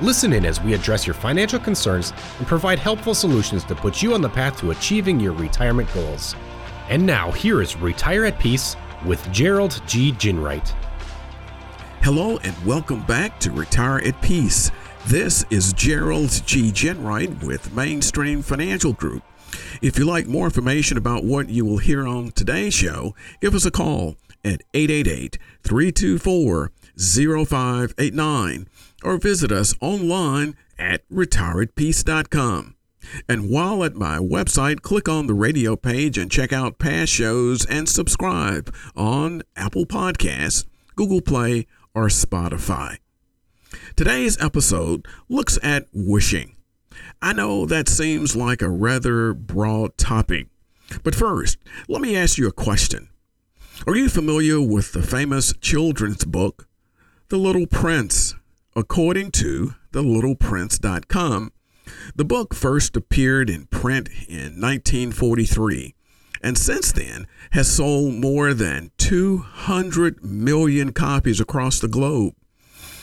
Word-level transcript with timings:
Listen 0.00 0.32
in 0.32 0.44
as 0.44 0.60
we 0.60 0.74
address 0.74 1.06
your 1.06 1.14
financial 1.14 1.60
concerns 1.60 2.12
and 2.38 2.48
provide 2.48 2.80
helpful 2.80 3.14
solutions 3.14 3.62
to 3.64 3.76
put 3.76 4.02
you 4.02 4.12
on 4.12 4.20
the 4.20 4.28
path 4.28 4.58
to 4.58 4.72
achieving 4.72 5.20
your 5.20 5.32
retirement 5.34 5.88
goals. 5.94 6.34
And 6.88 7.06
now, 7.06 7.30
here 7.30 7.62
is 7.62 7.76
Retire 7.76 8.24
at 8.24 8.40
Peace 8.40 8.74
with 9.06 9.30
Gerald 9.30 9.80
G. 9.86 10.10
Ginwright. 10.10 10.68
Hello, 12.02 12.38
and 12.38 12.66
welcome 12.66 13.06
back 13.06 13.38
to 13.40 13.52
Retire 13.52 13.98
at 14.04 14.20
Peace. 14.20 14.72
This 15.06 15.44
is 15.50 15.72
Gerald 15.72 16.42
G. 16.44 16.72
Ginwright 16.72 17.44
with 17.44 17.72
Mainstream 17.72 18.42
Financial 18.42 18.92
Group. 18.92 19.22
If 19.80 19.96
you'd 19.96 20.08
like 20.08 20.26
more 20.26 20.46
information 20.46 20.98
about 20.98 21.22
what 21.22 21.50
you 21.50 21.64
will 21.64 21.78
hear 21.78 22.04
on 22.04 22.32
today's 22.32 22.74
show, 22.74 23.14
give 23.40 23.54
us 23.54 23.64
a 23.64 23.70
call 23.70 24.16
at 24.44 24.62
888 24.74 25.38
324 25.62 26.72
0589 26.96 28.68
or 29.02 29.18
visit 29.18 29.52
us 29.52 29.74
online 29.80 30.56
at 30.78 31.08
retireatpeace.com. 31.08 32.74
And 33.28 33.50
while 33.50 33.84
at 33.84 33.94
my 33.94 34.18
website, 34.18 34.80
click 34.80 35.08
on 35.08 35.26
the 35.26 35.34
radio 35.34 35.76
page 35.76 36.16
and 36.16 36.30
check 36.30 36.52
out 36.52 36.78
past 36.78 37.12
shows 37.12 37.66
and 37.66 37.88
subscribe 37.88 38.74
on 38.96 39.42
Apple 39.56 39.86
Podcasts, 39.86 40.64
Google 40.96 41.20
Play, 41.20 41.66
or 41.94 42.06
Spotify. 42.06 42.98
Today's 43.96 44.40
episode 44.42 45.06
looks 45.28 45.58
at 45.62 45.86
wishing. 45.92 46.56
I 47.20 47.32
know 47.32 47.66
that 47.66 47.88
seems 47.88 48.36
like 48.36 48.62
a 48.62 48.68
rather 48.68 49.32
broad 49.32 49.96
topic, 49.96 50.46
but 51.02 51.14
first, 51.14 51.58
let 51.88 52.00
me 52.00 52.16
ask 52.16 52.38
you 52.38 52.46
a 52.46 52.52
question. 52.52 53.08
Are 53.86 53.96
you 53.96 54.08
familiar 54.08 54.60
with 54.60 54.92
the 54.92 55.02
famous 55.02 55.52
children's 55.60 56.24
book, 56.24 56.68
The 57.34 57.40
Little 57.40 57.66
Prince? 57.66 58.36
According 58.76 59.32
to 59.32 59.74
thelittleprince.com, 59.90 61.50
the 62.14 62.24
book 62.24 62.54
first 62.54 62.96
appeared 62.96 63.50
in 63.50 63.66
print 63.66 64.08
in 64.28 64.60
1943 64.60 65.96
and 66.40 66.56
since 66.56 66.92
then 66.92 67.26
has 67.50 67.74
sold 67.74 68.14
more 68.14 68.54
than 68.54 68.92
200 68.98 70.24
million 70.24 70.92
copies 70.92 71.40
across 71.40 71.80
the 71.80 71.88
globe. 71.88 72.34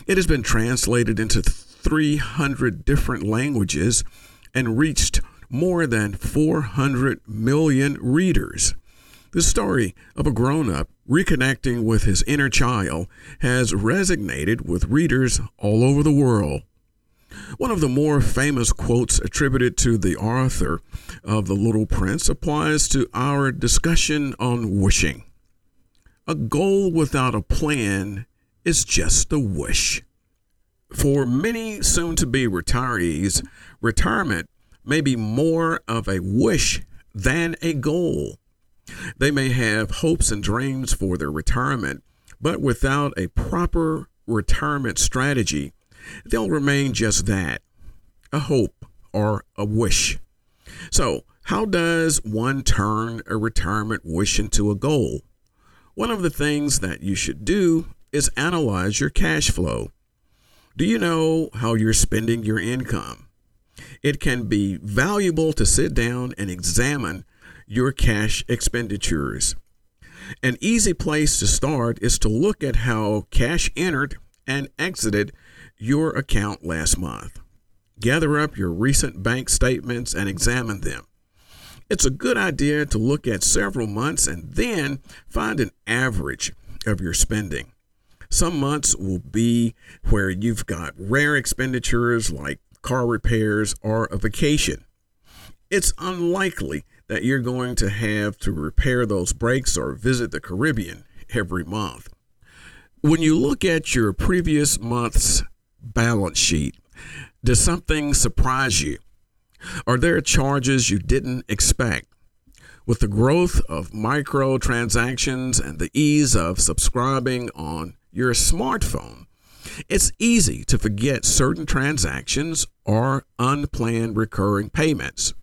It 0.07 0.15
has 0.15 0.27
been 0.27 0.43
translated 0.43 1.19
into 1.19 1.41
300 1.41 2.85
different 2.85 3.23
languages 3.23 4.05
and 4.53 4.77
reached 4.77 5.19
more 5.49 5.85
than 5.85 6.13
400 6.13 7.19
million 7.27 7.97
readers. 7.99 8.75
The 9.33 9.41
story 9.41 9.95
of 10.17 10.27
a 10.27 10.31
grown 10.31 10.69
up 10.69 10.89
reconnecting 11.09 11.83
with 11.83 12.03
his 12.03 12.21
inner 12.23 12.49
child 12.49 13.07
has 13.39 13.71
resonated 13.71 14.65
with 14.65 14.89
readers 14.89 15.39
all 15.57 15.85
over 15.85 16.03
the 16.03 16.11
world. 16.11 16.63
One 17.57 17.71
of 17.71 17.79
the 17.79 17.87
more 17.87 18.19
famous 18.19 18.73
quotes 18.73 19.19
attributed 19.19 19.77
to 19.77 19.97
the 19.97 20.17
author 20.17 20.81
of 21.23 21.47
The 21.47 21.53
Little 21.53 21.85
Prince 21.85 22.27
applies 22.27 22.89
to 22.89 23.07
our 23.13 23.53
discussion 23.53 24.35
on 24.37 24.81
wishing. 24.81 25.23
A 26.27 26.35
goal 26.35 26.91
without 26.91 27.33
a 27.33 27.41
plan 27.41 28.25
is 28.65 28.83
just 28.83 29.31
a 29.31 29.39
wish. 29.39 30.03
For 30.93 31.25
many 31.25 31.81
soon 31.81 32.17
to 32.17 32.25
be 32.25 32.47
retirees, 32.47 33.47
retirement 33.79 34.49
may 34.83 34.99
be 34.99 35.15
more 35.15 35.79
of 35.87 36.09
a 36.09 36.19
wish 36.19 36.81
than 37.15 37.55
a 37.61 37.73
goal. 37.73 38.40
They 39.17 39.31
may 39.31 39.49
have 39.49 39.91
hopes 39.91 40.31
and 40.31 40.43
dreams 40.43 40.93
for 40.93 41.17
their 41.17 41.31
retirement, 41.31 42.03
but 42.39 42.61
without 42.61 43.13
a 43.17 43.27
proper 43.27 44.09
retirement 44.27 44.97
strategy, 44.97 45.73
they'll 46.25 46.49
remain 46.49 46.93
just 46.93 47.25
that 47.27 47.61
a 48.31 48.39
hope 48.39 48.85
or 49.13 49.43
a 49.57 49.65
wish. 49.65 50.17
So, 50.89 51.21
how 51.45 51.65
does 51.65 52.23
one 52.23 52.63
turn 52.63 53.21
a 53.27 53.35
retirement 53.35 54.03
wish 54.05 54.39
into 54.39 54.71
a 54.71 54.75
goal? 54.75 55.21
One 55.95 56.11
of 56.11 56.21
the 56.21 56.29
things 56.29 56.79
that 56.79 57.03
you 57.03 57.15
should 57.15 57.43
do 57.43 57.87
is 58.11 58.29
analyze 58.37 58.99
your 58.99 59.09
cash 59.09 59.51
flow. 59.51 59.91
Do 60.77 60.85
you 60.85 60.97
know 60.97 61.49
how 61.55 61.73
you're 61.73 61.93
spending 61.93 62.43
your 62.43 62.59
income? 62.59 63.27
It 64.01 64.19
can 64.19 64.47
be 64.47 64.77
valuable 64.77 65.53
to 65.53 65.65
sit 65.65 65.93
down 65.93 66.33
and 66.37 66.49
examine 66.49 67.25
your 67.71 67.93
cash 67.93 68.43
expenditures. 68.49 69.55
An 70.43 70.57
easy 70.59 70.93
place 70.93 71.39
to 71.39 71.47
start 71.47 71.97
is 72.01 72.19
to 72.19 72.27
look 72.27 72.65
at 72.65 72.75
how 72.75 73.27
cash 73.31 73.71
entered 73.77 74.17
and 74.45 74.67
exited 74.77 75.31
your 75.77 76.09
account 76.09 76.65
last 76.65 76.97
month. 76.97 77.39
Gather 77.97 78.37
up 78.37 78.57
your 78.57 78.71
recent 78.71 79.23
bank 79.23 79.47
statements 79.47 80.13
and 80.13 80.27
examine 80.27 80.81
them. 80.81 81.05
It's 81.89 82.05
a 82.05 82.09
good 82.09 82.35
idea 82.35 82.85
to 82.87 82.97
look 82.97 83.25
at 83.25 83.41
several 83.41 83.87
months 83.87 84.27
and 84.27 84.53
then 84.53 84.99
find 85.29 85.61
an 85.61 85.71
average 85.87 86.51
of 86.85 86.99
your 86.99 87.13
spending. 87.13 87.71
Some 88.29 88.59
months 88.59 88.97
will 88.97 89.19
be 89.19 89.75
where 90.09 90.29
you've 90.29 90.65
got 90.65 90.93
rare 90.97 91.37
expenditures 91.37 92.33
like 92.33 92.59
car 92.81 93.07
repairs 93.07 93.75
or 93.81 94.07
a 94.07 94.17
vacation. 94.17 94.83
It's 95.69 95.93
unlikely 95.97 96.83
that 97.11 97.25
you're 97.25 97.39
going 97.39 97.75
to 97.75 97.89
have 97.89 98.37
to 98.37 98.53
repair 98.53 99.05
those 99.05 99.33
brakes 99.33 99.75
or 99.75 99.91
visit 99.91 100.31
the 100.31 100.39
Caribbean 100.39 101.03
every 101.33 101.65
month. 101.65 102.07
When 103.01 103.21
you 103.21 103.37
look 103.37 103.65
at 103.65 103.93
your 103.93 104.13
previous 104.13 104.79
month's 104.79 105.43
balance 105.81 106.37
sheet, 106.37 106.77
does 107.43 107.59
something 107.59 108.13
surprise 108.13 108.81
you? 108.81 108.97
Are 109.85 109.97
there 109.97 110.21
charges 110.21 110.89
you 110.89 110.99
didn't 110.99 111.43
expect? 111.49 112.07
With 112.85 113.01
the 113.01 113.09
growth 113.09 113.59
of 113.67 113.91
microtransactions 113.91 115.59
and 115.59 115.79
the 115.79 115.89
ease 115.93 116.33
of 116.33 116.61
subscribing 116.61 117.49
on 117.53 117.97
your 118.13 118.31
smartphone, 118.31 119.25
it's 119.89 120.13
easy 120.17 120.63
to 120.63 120.77
forget 120.77 121.25
certain 121.25 121.65
transactions 121.65 122.67
or 122.85 123.25
unplanned 123.37 124.15
recurring 124.15 124.69
payments. 124.69 125.33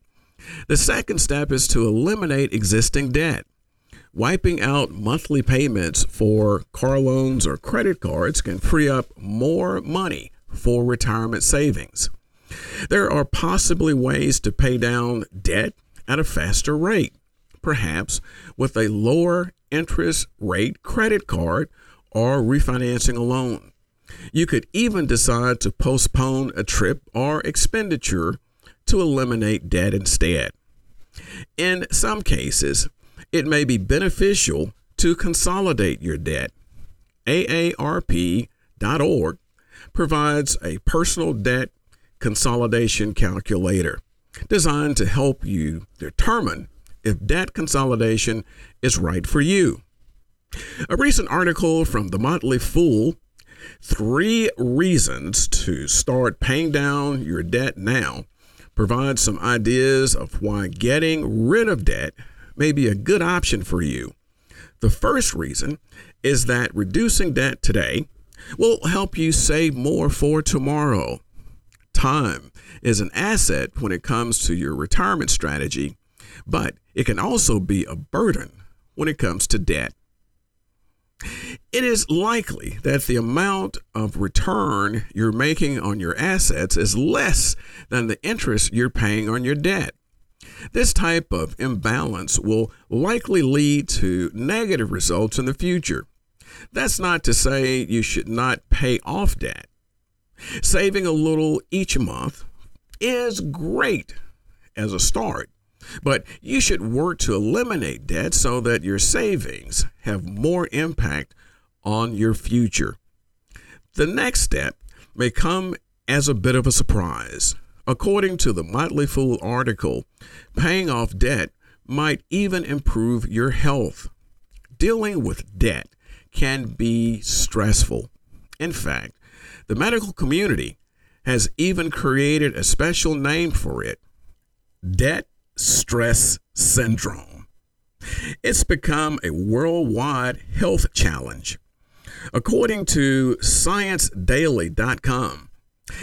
The 0.66 0.76
second 0.76 1.18
step 1.18 1.52
is 1.52 1.68
to 1.68 1.86
eliminate 1.86 2.52
existing 2.52 3.12
debt. 3.12 3.46
Wiping 4.14 4.60
out 4.60 4.90
monthly 4.90 5.42
payments 5.42 6.04
for 6.04 6.64
car 6.72 6.98
loans 6.98 7.46
or 7.46 7.56
credit 7.56 8.00
cards 8.00 8.40
can 8.40 8.58
free 8.58 8.88
up 8.88 9.06
more 9.16 9.80
money 9.80 10.32
for 10.48 10.84
retirement 10.84 11.42
savings. 11.42 12.10
There 12.88 13.10
are 13.10 13.24
possibly 13.24 13.94
ways 13.94 14.40
to 14.40 14.52
pay 14.52 14.78
down 14.78 15.24
debt 15.40 15.74
at 16.06 16.18
a 16.18 16.24
faster 16.24 16.76
rate, 16.76 17.14
perhaps 17.60 18.20
with 18.56 18.76
a 18.76 18.88
lower 18.88 19.52
interest 19.70 20.26
rate 20.40 20.82
credit 20.82 21.26
card 21.26 21.68
or 22.10 22.38
refinancing 22.38 23.16
a 23.16 23.22
loan. 23.22 23.72
You 24.32 24.46
could 24.46 24.66
even 24.72 25.06
decide 25.06 25.60
to 25.60 25.70
postpone 25.70 26.52
a 26.56 26.64
trip 26.64 27.02
or 27.12 27.40
expenditure 27.42 28.40
to 28.88 29.00
eliminate 29.00 29.68
debt 29.68 29.94
instead. 29.94 30.50
In 31.56 31.86
some 31.90 32.22
cases, 32.22 32.88
it 33.32 33.46
may 33.46 33.64
be 33.64 33.78
beneficial 33.78 34.72
to 34.98 35.14
consolidate 35.14 36.02
your 36.02 36.18
debt. 36.18 36.52
AARP.org 37.26 38.48
provides 39.92 40.56
a 40.62 40.78
personal 40.78 41.32
debt 41.32 41.70
consolidation 42.18 43.14
calculator 43.14 44.00
designed 44.48 44.96
to 44.96 45.06
help 45.06 45.44
you 45.44 45.86
determine 45.98 46.68
if 47.04 47.24
debt 47.24 47.52
consolidation 47.52 48.44
is 48.82 48.98
right 48.98 49.26
for 49.26 49.40
you. 49.40 49.82
A 50.88 50.96
recent 50.96 51.28
article 51.30 51.84
from 51.84 52.08
the 52.08 52.18
Motley 52.18 52.58
Fool 52.58 53.14
Three 53.82 54.50
Reasons 54.56 55.48
to 55.48 55.88
Start 55.88 56.40
Paying 56.40 56.70
Down 56.70 57.24
Your 57.24 57.42
Debt 57.42 57.76
Now 57.76 58.24
provides 58.78 59.20
some 59.20 59.40
ideas 59.40 60.14
of 60.14 60.40
why 60.40 60.68
getting 60.68 61.48
rid 61.48 61.68
of 61.68 61.84
debt 61.84 62.14
may 62.54 62.70
be 62.70 62.86
a 62.86 62.94
good 62.94 63.20
option 63.20 63.64
for 63.64 63.82
you. 63.82 64.14
The 64.78 64.88
first 64.88 65.34
reason 65.34 65.80
is 66.22 66.44
that 66.44 66.72
reducing 66.76 67.32
debt 67.32 67.60
today 67.60 68.06
will 68.56 68.78
help 68.86 69.18
you 69.18 69.32
save 69.32 69.74
more 69.74 70.08
for 70.08 70.42
tomorrow. 70.42 71.18
Time 71.92 72.52
is 72.80 73.00
an 73.00 73.10
asset 73.14 73.70
when 73.80 73.90
it 73.90 74.04
comes 74.04 74.46
to 74.46 74.54
your 74.54 74.76
retirement 74.76 75.30
strategy, 75.30 75.96
but 76.46 76.76
it 76.94 77.02
can 77.02 77.18
also 77.18 77.58
be 77.58 77.84
a 77.84 77.96
burden 77.96 78.62
when 78.94 79.08
it 79.08 79.18
comes 79.18 79.48
to 79.48 79.58
debt. 79.58 79.92
It 81.70 81.84
is 81.84 82.08
likely 82.08 82.78
that 82.82 83.06
the 83.06 83.16
amount 83.16 83.76
of 83.94 84.16
return 84.16 85.04
you're 85.14 85.32
making 85.32 85.78
on 85.78 86.00
your 86.00 86.16
assets 86.16 86.78
is 86.78 86.96
less 86.96 87.56
than 87.90 88.06
the 88.06 88.22
interest 88.22 88.72
you're 88.72 88.88
paying 88.88 89.28
on 89.28 89.44
your 89.44 89.54
debt. 89.54 89.90
This 90.72 90.94
type 90.94 91.30
of 91.30 91.54
imbalance 91.58 92.38
will 92.38 92.72
likely 92.88 93.42
lead 93.42 93.86
to 93.90 94.30
negative 94.32 94.90
results 94.90 95.38
in 95.38 95.44
the 95.44 95.52
future. 95.52 96.06
That's 96.72 96.98
not 96.98 97.22
to 97.24 97.34
say 97.34 97.84
you 97.84 98.00
should 98.00 98.28
not 98.28 98.66
pay 98.70 98.98
off 99.04 99.36
debt. 99.36 99.66
Saving 100.62 101.04
a 101.04 101.12
little 101.12 101.60
each 101.70 101.98
month 101.98 102.44
is 102.98 103.40
great 103.40 104.14
as 104.74 104.94
a 104.94 105.00
start, 105.00 105.50
but 106.02 106.24
you 106.40 106.62
should 106.62 106.80
work 106.80 107.18
to 107.18 107.34
eliminate 107.34 108.06
debt 108.06 108.32
so 108.32 108.58
that 108.62 108.84
your 108.84 108.98
savings 108.98 109.84
have 110.02 110.24
more 110.24 110.66
impact 110.72 111.34
on 111.84 112.14
your 112.14 112.34
future. 112.34 112.96
The 113.94 114.06
next 114.06 114.42
step 114.42 114.76
may 115.14 115.30
come 115.30 115.74
as 116.06 116.28
a 116.28 116.34
bit 116.34 116.54
of 116.54 116.66
a 116.66 116.72
surprise. 116.72 117.54
According 117.86 118.36
to 118.38 118.52
the 118.52 118.64
Motley 118.64 119.06
Fool 119.06 119.38
article, 119.40 120.04
paying 120.56 120.90
off 120.90 121.16
debt 121.16 121.50
might 121.86 122.22
even 122.30 122.64
improve 122.64 123.26
your 123.26 123.50
health. 123.50 124.10
Dealing 124.76 125.24
with 125.24 125.58
debt 125.58 125.88
can 126.32 126.66
be 126.66 127.20
stressful. 127.20 128.10
In 128.60 128.72
fact, 128.72 129.12
the 129.66 129.74
medical 129.74 130.12
community 130.12 130.78
has 131.24 131.48
even 131.56 131.90
created 131.90 132.54
a 132.54 132.64
special 132.64 133.14
name 133.14 133.50
for 133.50 133.82
it 133.82 134.00
debt 134.88 135.26
stress 135.56 136.38
syndrome. 136.54 137.46
It's 138.42 138.64
become 138.64 139.18
a 139.24 139.30
worldwide 139.30 140.38
health 140.54 140.92
challenge. 140.92 141.58
According 142.32 142.86
to 142.86 143.36
ScienceDaily.com 143.40 145.50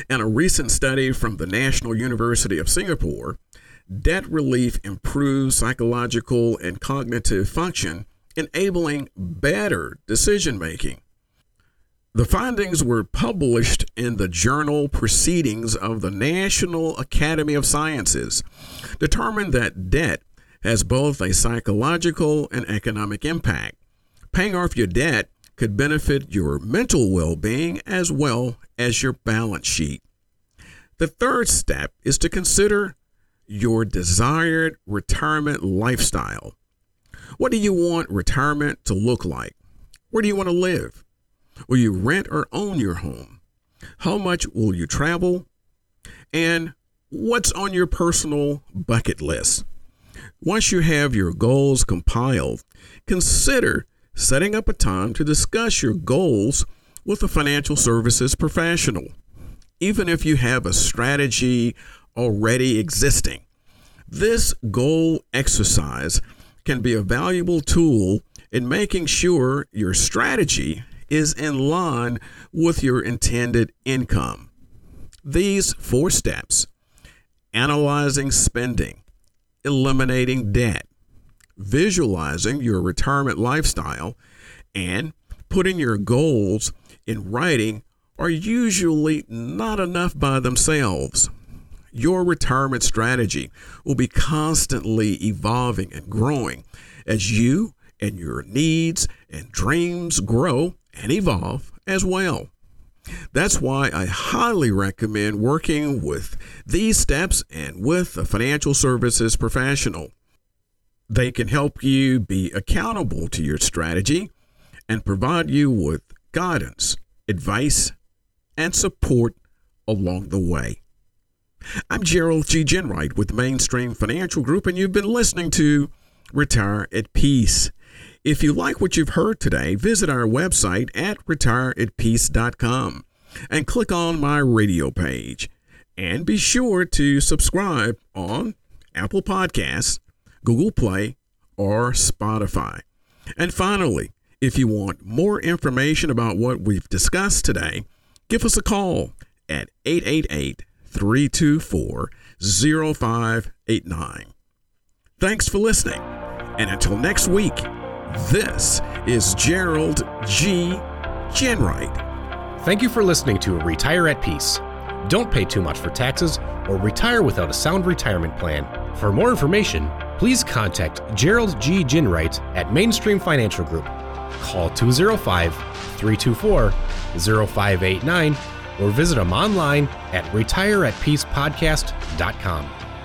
and 0.10 0.22
a 0.22 0.26
recent 0.26 0.72
study 0.72 1.12
from 1.12 1.38
the 1.38 1.48
National 1.48 1.96
University 1.96 2.58
of 2.58 2.70
Singapore, 2.70 3.38
debt 4.02 4.26
relief 4.28 4.80
improves 4.84 5.56
psychological 5.56 6.58
and 6.58 6.82
cognitive 6.82 7.48
function, 7.48 8.06
enabling 8.36 9.10
better 9.16 10.00
decision 10.08 10.58
making. 10.58 11.02
The 12.14 12.26
findings 12.26 12.84
were 12.84 13.04
published 13.04 13.86
in 13.98 14.16
the 14.16 14.30
journal 14.30 14.88
Proceedings 14.88 15.76
of 15.76 16.00
the 16.00 16.12
National 16.12 16.98
Academy 16.98 17.56
of 17.56 17.66
Sciences, 17.66 18.42
determined 19.00 19.52
that 19.54 19.90
debt 19.90 20.22
has 20.64 20.84
both 20.84 21.20
a 21.20 21.34
psychological 21.34 22.48
and 22.52 22.66
economic 22.70 23.26
impact. 23.26 23.76
Paying 24.32 24.56
off 24.56 24.78
your 24.78 24.88
debt 24.88 25.30
could 25.56 25.78
benefit 25.78 26.34
your 26.34 26.60
mental 26.60 27.12
well 27.12 27.36
being 27.36 27.82
as 27.86 28.12
well 28.12 28.58
as 28.78 29.02
your 29.02 29.14
balance 29.14 29.68
sheet. 29.68 30.02
The 30.98 31.08
third 31.08 31.48
step 31.50 31.94
is 32.04 32.18
to 32.20 32.30
consider 32.30 32.96
your 33.48 33.86
desired 33.86 34.78
retirement 34.86 35.64
lifestyle. 35.64 36.56
What 37.38 37.52
do 37.52 37.58
you 37.58 37.74
want 37.74 38.10
retirement 38.10 38.84
to 38.86 38.94
look 38.94 39.26
like? 39.26 39.56
Where 40.10 40.22
do 40.22 40.28
you 40.28 40.36
want 40.36 40.50
to 40.50 40.56
live? 40.56 41.04
Will 41.68 41.78
you 41.78 41.92
rent 41.92 42.28
or 42.32 42.48
own 42.52 42.80
your 42.80 42.96
home? 42.96 43.42
How 44.00 44.18
much 44.18 44.48
will 44.54 44.76
you 44.76 44.88
travel? 44.88 45.46
And 46.34 46.74
what's 47.10 47.52
on 47.52 47.74
your 47.74 47.88
personal 47.88 48.64
bucket 48.74 49.22
list? 49.22 49.66
Once 50.42 50.72
you 50.72 50.82
have 50.82 51.16
your 51.16 51.34
goals 51.34 51.84
compiled, 51.84 52.64
consider 53.08 53.86
setting 54.16 54.56
up 54.56 54.68
a 54.70 54.74
time 54.74 55.14
to 55.14 55.24
discuss 55.24 55.84
your 55.84 55.94
goals 55.94 56.66
with 57.04 57.22
a 57.22 57.28
financial 57.28 57.76
services 57.76 58.34
professional. 58.34 59.06
Even 59.80 60.10
if 60.10 60.26
you 60.26 60.38
have 60.38 60.66
a 60.66 60.74
strategy 60.74 61.76
already 62.18 62.80
existing, 62.80 63.46
this 64.08 64.54
goal 64.72 65.24
exercise 65.34 66.22
can 66.64 66.82
be 66.82 66.94
a 66.94 67.02
valuable 67.02 67.60
tool 67.60 68.22
in 68.52 68.68
making 68.68 69.06
sure 69.06 69.68
your 69.72 69.94
strategy 69.94 70.84
is 71.10 71.34
in 71.34 71.60
line 71.60 72.20
with 72.52 72.82
your 72.82 73.02
intended 73.02 73.72
income. 73.84 74.50
These 75.24 75.74
four 75.74 76.10
steps 76.10 76.68
analyzing 77.54 78.32
spending, 78.32 79.04
eliminating 79.64 80.52
debt, 80.52 80.85
visualizing 81.58 82.62
your 82.62 82.82
retirement 82.82 83.38
lifestyle, 83.38 84.18
and 84.74 85.14
putting 85.50 85.80
your 85.80 85.98
goals 85.98 86.74
in 87.06 87.32
writing 87.32 87.84
are 88.18 88.30
usually 88.30 89.26
not 89.28 89.80
enough 89.80 90.18
by 90.18 90.40
themselves. 90.40 91.30
Your 91.92 92.24
retirement 92.24 92.84
strategy 92.84 93.52
will 93.86 93.96
be 93.96 94.08
constantly 94.08 95.14
evolving 95.16 95.94
and 95.94 96.10
growing 96.10 96.66
as 97.06 97.38
you 97.38 97.74
and 98.00 98.20
your 98.20 98.44
needs 98.44 99.08
and 99.30 99.52
dreams 99.52 100.20
grow 100.20 100.76
and 100.94 101.12
evolve 101.12 101.72
as 101.88 102.04
well. 102.04 102.50
That's 103.32 103.62
why 103.62 103.92
I 103.94 104.06
highly 104.06 104.72
recommend 104.72 105.40
working 105.40 106.02
with 106.02 106.36
these 106.66 106.98
steps 106.98 107.44
and 107.50 107.86
with 107.86 108.18
a 108.18 108.26
financial 108.26 108.74
services 108.74 109.36
professional. 109.36 110.10
They 111.10 111.32
can 111.32 111.50
help 111.50 111.84
you 111.84 112.20
be 112.20 112.52
accountable 112.52 113.28
to 113.30 113.44
your 113.44 113.58
strategy 113.58 114.32
and 114.90 115.06
provide 115.06 115.50
you 115.50 115.70
with 115.70 116.02
guidance, 116.32 116.98
advice, 117.28 117.92
and 118.58 118.74
support 118.74 119.36
along 119.88 120.30
the 120.30 120.40
way. 120.40 120.82
I'm 121.90 122.04
Gerald 122.04 122.48
G. 122.48 122.64
Ginwright 122.64 123.18
with 123.18 123.34
Mainstream 123.34 123.94
Financial 123.94 124.42
Group, 124.42 124.68
and 124.68 124.78
you've 124.78 124.92
been 124.92 125.12
listening 125.12 125.52
to 125.52 125.90
Retire 126.34 126.88
at 126.92 127.14
Peace. 127.14 127.72
If 128.24 128.42
you 128.42 128.54
like 128.54 128.82
what 128.82 128.98
you've 128.98 129.10
heard 129.10 129.40
today, 129.40 129.76
visit 129.76 130.10
our 130.10 130.26
website 130.26 130.90
at 130.96 131.24
retireatpeace.com 131.26 133.06
and 133.50 133.68
click 133.68 133.92
on 133.92 134.20
my 134.20 134.40
radio 134.40 134.92
page. 134.92 135.50
And 135.98 136.26
be 136.26 136.38
sure 136.38 136.86
to 136.86 137.22
subscribe 137.22 137.98
on 138.14 138.56
Apple 138.94 139.22
Podcasts, 139.22 140.00
Google 140.46 140.72
Play, 140.72 141.18
or 141.58 141.92
Spotify. 141.92 142.80
And 143.38 143.54
finally, 143.54 144.12
if 144.40 144.58
you 144.58 144.68
want 144.68 145.06
more 145.06 145.42
information 145.42 146.10
about 146.10 146.38
what 146.38 146.62
we've 146.62 146.88
discussed 146.88 147.44
today, 147.44 147.84
give 148.30 148.46
us 148.46 148.56
a 148.56 148.62
call 148.62 149.12
at 149.50 149.70
888 149.86 150.64
324 150.86 152.10
0589. 152.40 154.26
Thanks 155.20 155.50
for 155.50 155.58
listening, 155.58 156.02
and 156.60 156.70
until 156.70 156.98
next 156.98 157.28
week, 157.28 157.56
this 158.30 158.82
is 159.08 159.34
Gerald 159.36 160.08
G. 160.26 160.80
Ginwright. 161.30 162.62
Thank 162.62 162.82
you 162.82 162.90
for 162.90 163.04
listening 163.04 163.40
to 163.40 163.58
Retire 163.60 164.08
at 164.08 164.22
Peace. 164.22 164.60
Don't 165.08 165.32
pay 165.32 165.46
too 165.46 165.62
much 165.62 165.78
for 165.78 165.90
taxes 165.90 166.40
or 166.68 166.78
retire 166.78 167.22
without 167.22 167.50
a 167.50 167.54
sound 167.54 167.86
retirement 167.86 168.38
plan. 168.38 168.66
For 168.96 169.12
more 169.12 169.30
information, 169.30 169.90
please 170.18 170.44
contact 170.44 171.02
Gerald 171.16 171.62
G. 171.62 171.84
Ginwright 171.84 172.40
at 172.56 172.74
Mainstream 172.74 173.20
Financial 173.20 173.64
Group. 173.66 173.86
Call 174.42 174.72
205 174.72 175.54
324 175.98 176.72
0589 176.72 178.36
or 178.80 178.90
visit 178.90 179.16
them 179.16 179.34
online 179.34 179.88
at 180.12 180.24
retireatpeacepodcast.com. 180.26 182.85